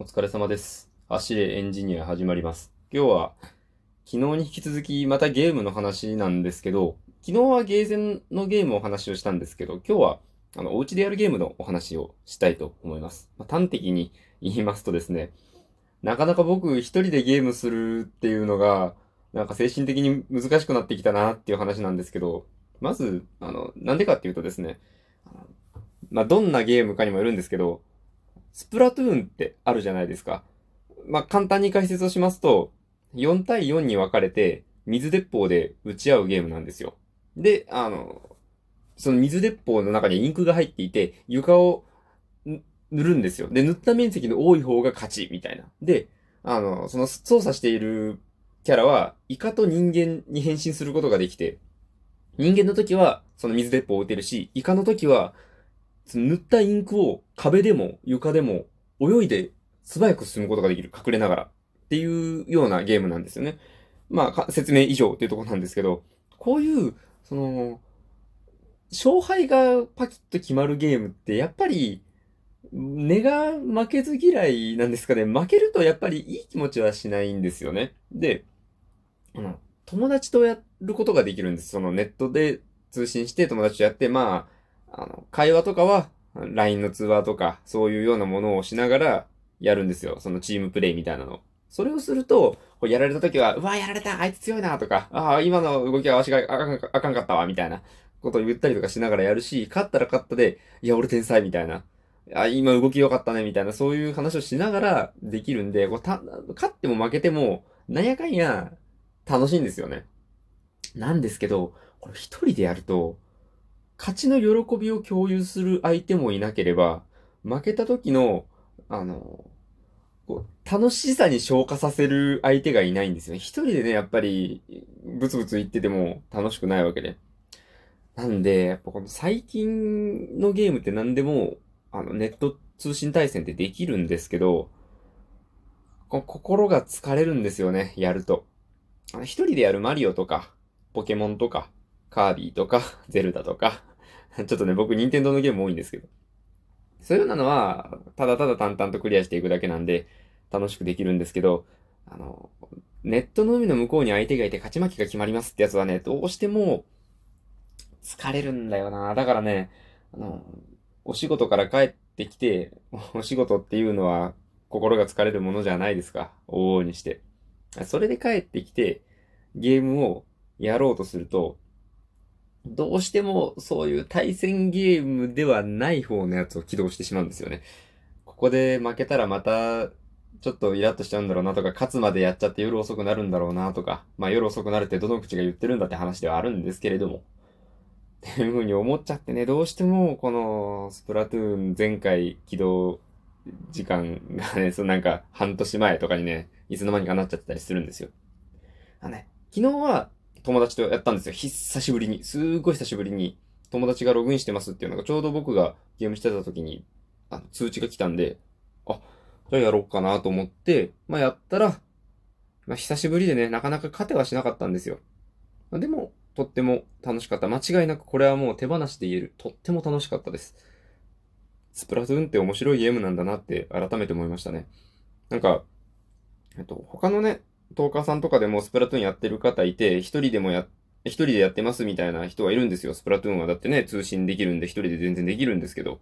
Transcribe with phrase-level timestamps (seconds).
[0.00, 0.90] お疲れ様です。
[1.10, 2.72] 走れエンジニア始まります。
[2.90, 3.32] 今日は、
[4.06, 10.18] 昨日に引き続きまたゲームの話なんですけど、昨日はゲーセンのゲームのお話をしたんですけど、今日は、
[10.56, 13.28] あの、お家でやるゲームのお話をしたいと思います。
[13.36, 14.10] まあ、端的に
[14.40, 15.32] 言いますとですね、
[16.02, 18.94] なかなか僕一人でゲームするっていうのが、
[19.34, 22.46] なんか精神的に難しくなってきたなっていう話なんですけど、
[22.80, 24.80] まず、あの、なんでかっていうとですね、
[26.10, 27.82] まあ、どんなゲームかにもよるんですけど、
[28.52, 30.42] スプラトゥーンってあるじゃないですか。
[31.06, 32.72] まあ、簡単に解説をしますと、
[33.14, 36.94] 4対4に分かれて、水鉄砲で撃ち合うゲームなんですよ。
[37.36, 38.36] で、あの、
[38.96, 41.84] その水鉄砲の中にインクが入っていて、床を
[42.44, 43.48] 塗るんですよ。
[43.48, 45.64] で、塗った面積の多い方が勝ち、みたいな。
[45.80, 46.08] で、
[46.42, 48.20] あの、その操作している
[48.64, 51.58] キャラは、イカと人間に変身することができて、
[52.36, 55.34] 人間の時は、その水鉄砲を撃てるし、イカの時は、
[56.14, 58.66] 塗ったインクを壁でも床でも
[59.00, 59.50] 泳いで
[59.82, 60.92] 素早く進むことができる。
[60.94, 61.42] 隠れながら。
[61.44, 61.48] っ
[61.90, 63.58] ていうようなゲームなんですよね。
[64.08, 66.04] まあ、説明以上っていうとこなんですけど、
[66.38, 67.80] こういう、その、
[68.92, 72.02] 勝敗がパキッと決まるゲームって、やっぱり、
[72.72, 75.24] 根が負けず嫌いなんですかね。
[75.24, 77.94] 負けるとやっぱりいい気持ちはしないんですよね。
[78.12, 78.44] で、
[79.34, 81.70] あの、友達とやることができるんです。
[81.70, 82.60] そのネットで
[82.92, 84.59] 通信して友達とやって、まあ、
[84.92, 89.26] あの、会話とかは、LINE の通話とか、そういうようなものをしながら
[89.60, 90.18] やるんですよ。
[90.20, 91.40] そのチームプレイみたいなの。
[91.68, 97.82] それをすると、こうやられた時は、うわ、やられたあいつ強いなとか、ああ、今の動きはわしがあかんかあかんかったわ、みたいな
[98.20, 101.84] ことを言ったりとかしながらやるし、勝ったら勝ったで、いや、俺天才、みたいな。
[102.34, 106.22] あ、今動き良かったね、みたいな、そういう話をしながらできるんで、こうた
[106.54, 108.72] 勝っても負けても、なんやかんや、
[109.26, 110.06] 楽しいんですよね。
[110.94, 113.18] なんですけど、これ一人でやると、
[114.00, 117.02] 勝ちの喜びを共有する相手もいなければ、
[117.44, 118.46] 負けた時の、
[118.88, 119.44] あの、
[120.26, 123.38] こう楽しさに消化させる相手がいないんですよね。
[123.38, 124.62] 一人でね、やっぱり、
[125.04, 127.18] ブツブツ言ってても楽しくないわけで。
[128.16, 131.58] なんで、やっぱこの最近のゲームって何でも、
[131.92, 134.70] あの、ネット通信対戦ってできるんですけど、
[136.08, 138.46] 心が疲れるんですよね、やると。
[139.24, 140.54] 一人でやるマリオとか、
[140.94, 141.70] ポケモンとか、
[142.08, 142.80] カービィとか、
[143.10, 143.82] ゼルダとか、
[144.46, 146.08] ちょっとね、僕、任天堂のゲーム多いんですけど。
[147.00, 150.06] そういうようなのは、ただただ淡々とクリアしていくだけなんで、
[150.50, 151.64] 楽しくできるんですけど、
[152.06, 152.50] あの、
[153.02, 156.84] ネットの海の向こうに相手がいて勝ち負けが決まりますってやつはね、どうしても、
[158.02, 159.14] 疲れるんだよな。
[159.14, 159.70] だからね、
[160.12, 160.44] あの、
[161.04, 162.72] お仕事から帰ってきて、
[163.14, 164.34] お仕事っていうのは、
[164.68, 166.32] 心が疲れるものじゃないですか。
[166.46, 167.20] 往々にして。
[167.84, 169.02] それで帰ってきて、
[169.54, 170.24] ゲームを
[170.58, 171.56] やろうとすると、
[172.66, 177.62] どうしてもそういう対戦ゲームではない方のやつを起動してしまうんですよね。
[178.24, 179.88] ここで負けたらまた、
[180.40, 187.16] ちょっとイラッとしちゃうんだろうなとか、勝つまでやっちゃって夜遅くなるんだろうなとか、まあ夜遅くなるってどの口が言ってるんだって話ではあるんですけれども。
[187.16, 193.00] っていう風に思っちゃってね、どうしてもこのスプラトゥーン前回起動
[193.70, 198.10] 時間がね、そのなんか半年前とかにね、いつの間にかなっちゃってたりするんですよ。
[199.00, 200.10] あのね、昨日は
[200.42, 201.32] 友達とやったんですよ。
[201.32, 202.24] 久しぶりに。
[202.24, 203.38] すーごい久しぶりに。
[203.70, 206.84] 友達がログインしてますっていうのがちょうど僕がゲームしてた時に
[207.30, 208.38] あの通知が来たんで、
[208.86, 209.00] あ、
[209.50, 211.80] じゃあやろうかなと思って、まあやったら、
[212.66, 214.98] まあ久しぶりでね、なかなか勝てはしなかったんですよ。
[215.70, 217.48] まあでも、とっても楽しかった。
[217.48, 219.34] 間違いなくこれはもう手放しで言える。
[219.38, 220.56] とっても楽しかったです。
[221.72, 224.66] スプラトゥーンって面白いゲームなんだなって改めて思いましたね。
[225.28, 225.62] なんか、
[226.58, 227.42] えっと、他のね、
[227.74, 230.66] トーカーさんとかでもスプラトゥーンやってる方いて、一人でもや、
[231.04, 232.94] 一人でやってますみたいな人がいるんですよ。
[232.94, 236.00] スプラトゥーンはだってね、通信できるんで一人で全然できるんですけど。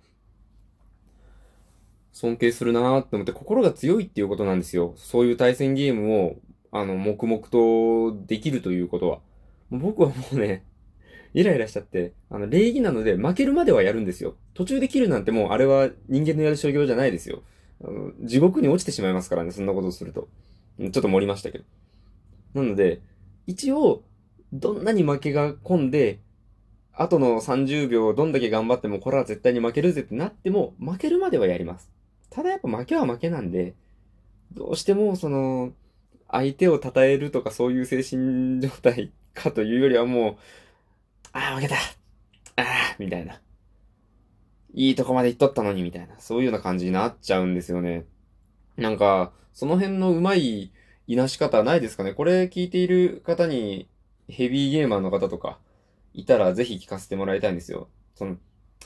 [2.13, 4.95] 尊敬するなーって思って心が強いっていうことなんですよ。
[4.97, 6.37] そういう対戦ゲームを、
[6.73, 9.21] あの、黙々とできるということは。
[9.71, 10.65] 僕はもうね、
[11.35, 14.35] イライラしちゃって、あの、礼儀なので負けるまではやるんですよ。
[14.55, 17.43] 途中で切るなんてもうあれは人間のやる所業じゃないですよ。
[17.85, 20.29] あの地獄に落ちてしまいますからね、そんなことをすると。
[20.79, 21.65] ちょっと盛りましたけど。
[22.55, 23.01] なので、
[23.47, 24.03] 一応、
[24.53, 26.21] どんなに負けが込んで、
[26.93, 31.91] 後の30秒どんだけ頑張ってもこれは絶対に負けるぜってなっても、負けるまではやります。
[32.31, 33.75] ただやっぱ負けは負けなんで、
[34.53, 35.73] どうしてもその、
[36.31, 40.37] 相手を称えるとかそういう精神状態かというよりはもう、
[41.33, 41.79] ああ、負けたあ
[42.59, 43.41] あ、みたいな。
[44.75, 46.19] いいとこまで行っとったのに、みたいな。
[46.19, 48.05] そういうような感じになっちゃうんですよね。
[48.79, 50.73] なんか、その辺のうまい
[51.07, 52.15] いなし方ないですかね？
[52.15, 53.89] これ聞いている方に
[54.29, 55.59] ヘビーゲーマーの方とか
[56.15, 57.89] いたらぜひ聞かせてもらいたいんですよ。
[58.15, 58.37] その、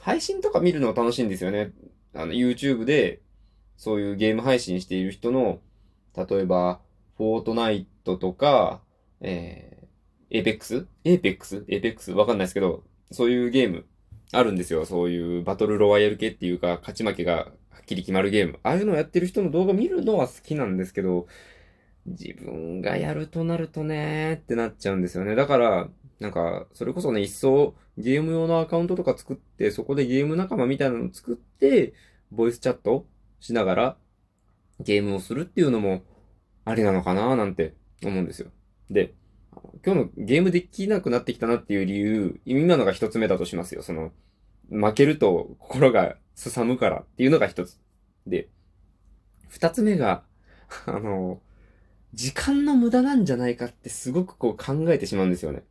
[0.01, 1.73] 配信とか見るの楽しいんですよね。
[2.15, 3.21] あの、YouTube で、
[3.77, 5.61] そういうゲーム配信している人の、
[6.17, 6.81] 例えば、
[7.17, 8.81] フォートナイトとか、
[9.21, 10.87] えー、エーペックス？
[11.05, 11.65] エーペックス？
[11.69, 12.13] エペックス？
[12.13, 13.85] わかんないですけど、そういうゲーム
[14.33, 14.87] あるんですよ。
[14.87, 18.59] そういうバトルロワイヤル系っていうか、勝ち負けがはっきり決まるゲーム。
[18.63, 21.27] ああいうのをやってる人の動画見るのは好きなんですけど、
[22.07, 25.35] 自分がやるとなるとねーってなっちゃうんですよね。
[25.35, 25.89] だから、
[26.21, 31.95] なんか、それこそね、一層ゲーム用のアカウントとか作って、そこでゲーム仲間みたいなの作って、
[32.31, 33.07] ボイスチャット
[33.41, 33.97] しながら
[34.81, 36.03] ゲームをするっていうのも
[36.65, 37.75] ありなのかなーなんて
[38.05, 38.51] 思うんですよ。
[38.91, 39.15] で、
[39.85, 43.83] 今日のゲームできなくなってきたなっていう理由、今のが一つ目だとしますよ。
[43.83, 44.13] その、
[44.71, 47.79] 負けると心がすさむからっていうのが一つ。
[48.27, 48.49] で、
[49.49, 50.25] 二つ目が、
[50.87, 51.41] あの、
[52.15, 55.65] 時間の無駄なんじゃないかってすごくこう考えてしまうんですよね。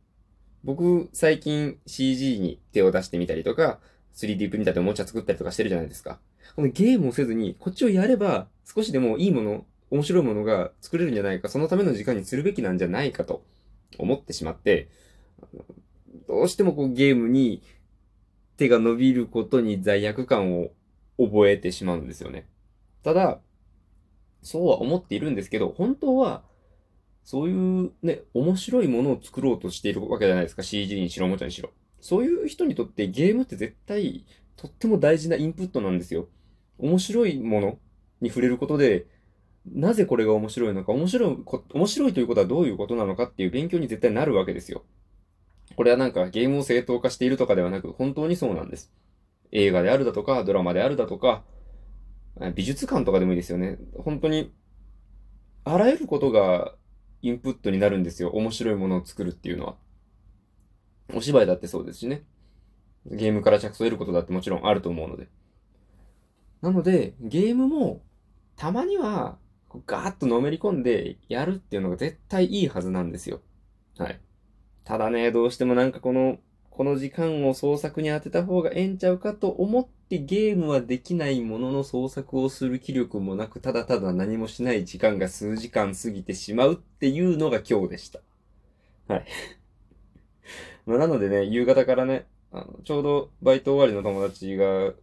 [0.64, 3.80] 僕、最近 CG に手を出してみたりとか、
[4.14, 6.20] 3D プリンターでおもちゃ作ったりとかしてるじゃないですか。
[6.54, 13.44] このゲームをせずに、こっちをやれば、少しでもいいもの、面白いものが作れるんじゃないか、そのための時間にするべきなんじゃないかと
[13.98, 14.88] 思ってしまって、
[16.28, 17.62] どうしてもこうゲームに
[18.62, 20.70] 手が伸びることに罪悪感を
[21.18, 22.46] 覚えてしまうんですよね。
[23.02, 23.40] ただ、
[24.42, 26.44] そうは思っているんですけど、本当は、
[27.24, 30.62] そういうね、面白いものを作ろうとしているわけじゃないですか。
[30.62, 31.70] CG にしろ、おもちゃにしろ。
[32.00, 34.24] そういう人にとってゲームって絶対、
[34.56, 36.28] とっても大事なインプットなんですよ。
[36.78, 37.78] 面白いもの
[38.20, 39.06] に触れることで、
[39.66, 41.44] なぜこれが面白いのか、面白い、
[41.74, 44.84] 面白いということはどういうことなのかっていう勉強に絶対なるわけですよ。
[45.76, 48.92] これはなんかゲームを正当化しているとかではなく、本当にそうなんです。
[49.50, 51.44] 映画であるだとか、ドラマであるだとか、
[52.54, 53.78] 美術館とかでもいいですよね。
[53.96, 54.52] 本当に、
[55.64, 56.74] あらゆることが
[57.20, 58.30] インプットになるんですよ。
[58.30, 59.76] 面白いものを作るっていうのは。
[61.14, 62.22] お芝居だってそうですしね。
[63.06, 65.28] ゲームから着想を得ることだってもちろんあると思うので。
[66.62, 68.02] なので、ゲームも、
[68.56, 69.38] たまには、
[69.86, 73.40] ガーッとのめり込んでやるっていうのが絶対いいはずなんですよ。
[73.98, 74.20] はい。
[74.84, 76.38] ただね、どうしてもなんかこの、
[76.70, 88.20] この時間を創作に当てた方がええんちゃうかと思ってゲームはできないものの創作をする気力もなく、ただただ何もしない時間が数時間過ぎてしまうっていうのが今日でした。
[89.08, 89.26] はい。
[90.86, 94.94] まあ、なのでね、夕方からね、あの、ちょうどバイト終わりの友達が、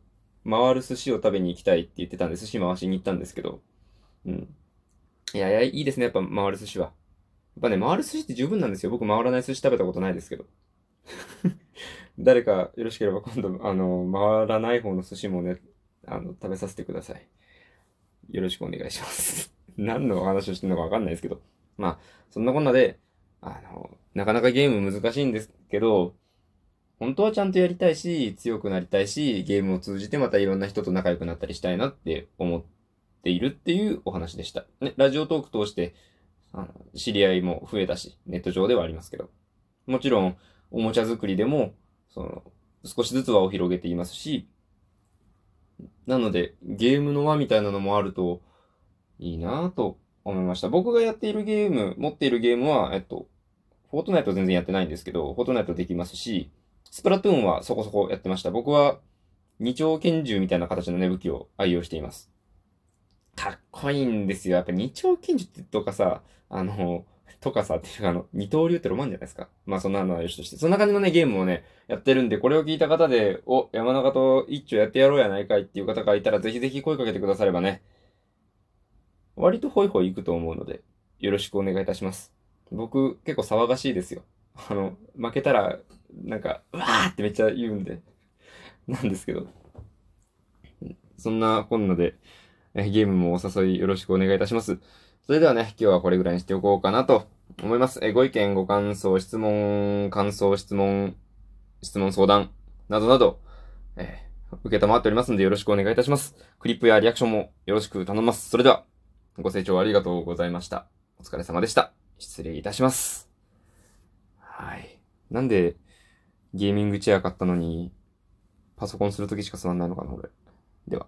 [0.50, 3.62] 回る寿司を食べに行きたいって言ってたんで、寿司回しに行ったんですけど、
[4.26, 4.56] うん。
[5.34, 6.92] いやいや、いいですね、やっぱ回る寿司は。
[7.60, 8.90] やっぱね、回る寿司って十分なんですよ。
[8.90, 10.46] 僕回らない寿司食べたことないですけど。
[12.18, 15.58] 誰かよろしければ今度、あの、回らない方の寿司もね、
[16.08, 17.28] あの、食べさせてください。
[18.32, 19.54] よろしくお願いします。
[19.76, 21.42] 何の話をしてるのかわかんないですけど。
[21.78, 22.98] まあ、そんなこんなで、
[23.42, 26.16] あの、なかなかゲーム難しいんですけど、
[26.98, 32.64] 本当はちゃんとやりたいし、強くなりたいし、ゲームを通じてまたいろんな人と仲良くなったりしたいなって思っ
[33.24, 34.66] ているっていうお話でした。
[34.80, 35.94] ね、ラジオトーク通して、
[36.54, 39.30] あの、知り合いも増えたし、ネット上ではありますけど。
[39.86, 40.38] もちろん、
[40.72, 41.74] おもちゃ作りでも、
[42.10, 42.44] その、
[42.86, 44.48] 少しずつ輪を広げていますし、
[46.06, 48.42] なので、ゲームの輪みたいなのもあると
[49.20, 50.70] いいなぁと思いました。
[50.70, 53.28] 僕がやっているゲーム、持っているゲームは、えっと、
[53.92, 56.52] フォートナイト全然やってないんですけど、フォートナイトできますし、
[56.92, 58.52] スプラトゥーンはそこそこやってました。
[58.52, 59.00] 僕は
[59.60, 62.32] 二丁拳銃みたいな形のね、武器を愛用しています。
[63.36, 64.58] かっこいいんですよ。
[64.58, 67.06] やっぱ二丁拳銃ってとかさ、あの、
[67.40, 69.48] とかさ、っていうかあの、二刀流ってロマンじゃないですか。
[69.66, 70.58] まあそんなのはよしとして。
[70.58, 77.82] そんな感じのね、ゲームをね、やってるんで、これを聞いた方で、お、山中と一丁やってやろうやないかいっていう方がいたら、ぜひぜひ声かけてくださればね、
[79.36, 80.82] 割とホイホイ行くと思うので、
[81.20, 82.34] よろしくお願いいたします。
[82.72, 84.24] 僕、結構騒がしいですよ。
[84.70, 85.80] あの、負けたら、
[86.24, 88.02] なんか、うわーってめっちゃ言うんで、
[88.88, 89.48] なんですけど。
[91.18, 92.16] そんなこんなで、
[92.76, 94.80] ゲームもお誘いよろしくお願いいたします。
[95.30, 97.28] それではね、今日はこれぐらいにしておこうかなと
[97.62, 98.00] 思います。
[98.02, 101.16] えご意見、ご感想、質問、感想、質問、
[101.84, 102.50] 質問相談、
[102.88, 103.40] などなど、
[103.96, 106.36] えー、受けたまっておりますのでよろしくお願いいたします。
[106.58, 108.50] クリップやリアクションもよろしく頼みます。
[108.50, 108.86] それでは、
[109.38, 110.88] ご清聴ありがとうございました。
[111.20, 111.94] お疲れ様でした。
[112.18, 113.30] 失礼いたします。
[114.40, 115.00] はい。
[115.30, 115.76] なんで、
[116.56, 117.92] ゲーミングチェア買ったのに、
[118.78, 120.30] パソコンするときしか座んないのかな、俺。
[120.88, 121.06] では。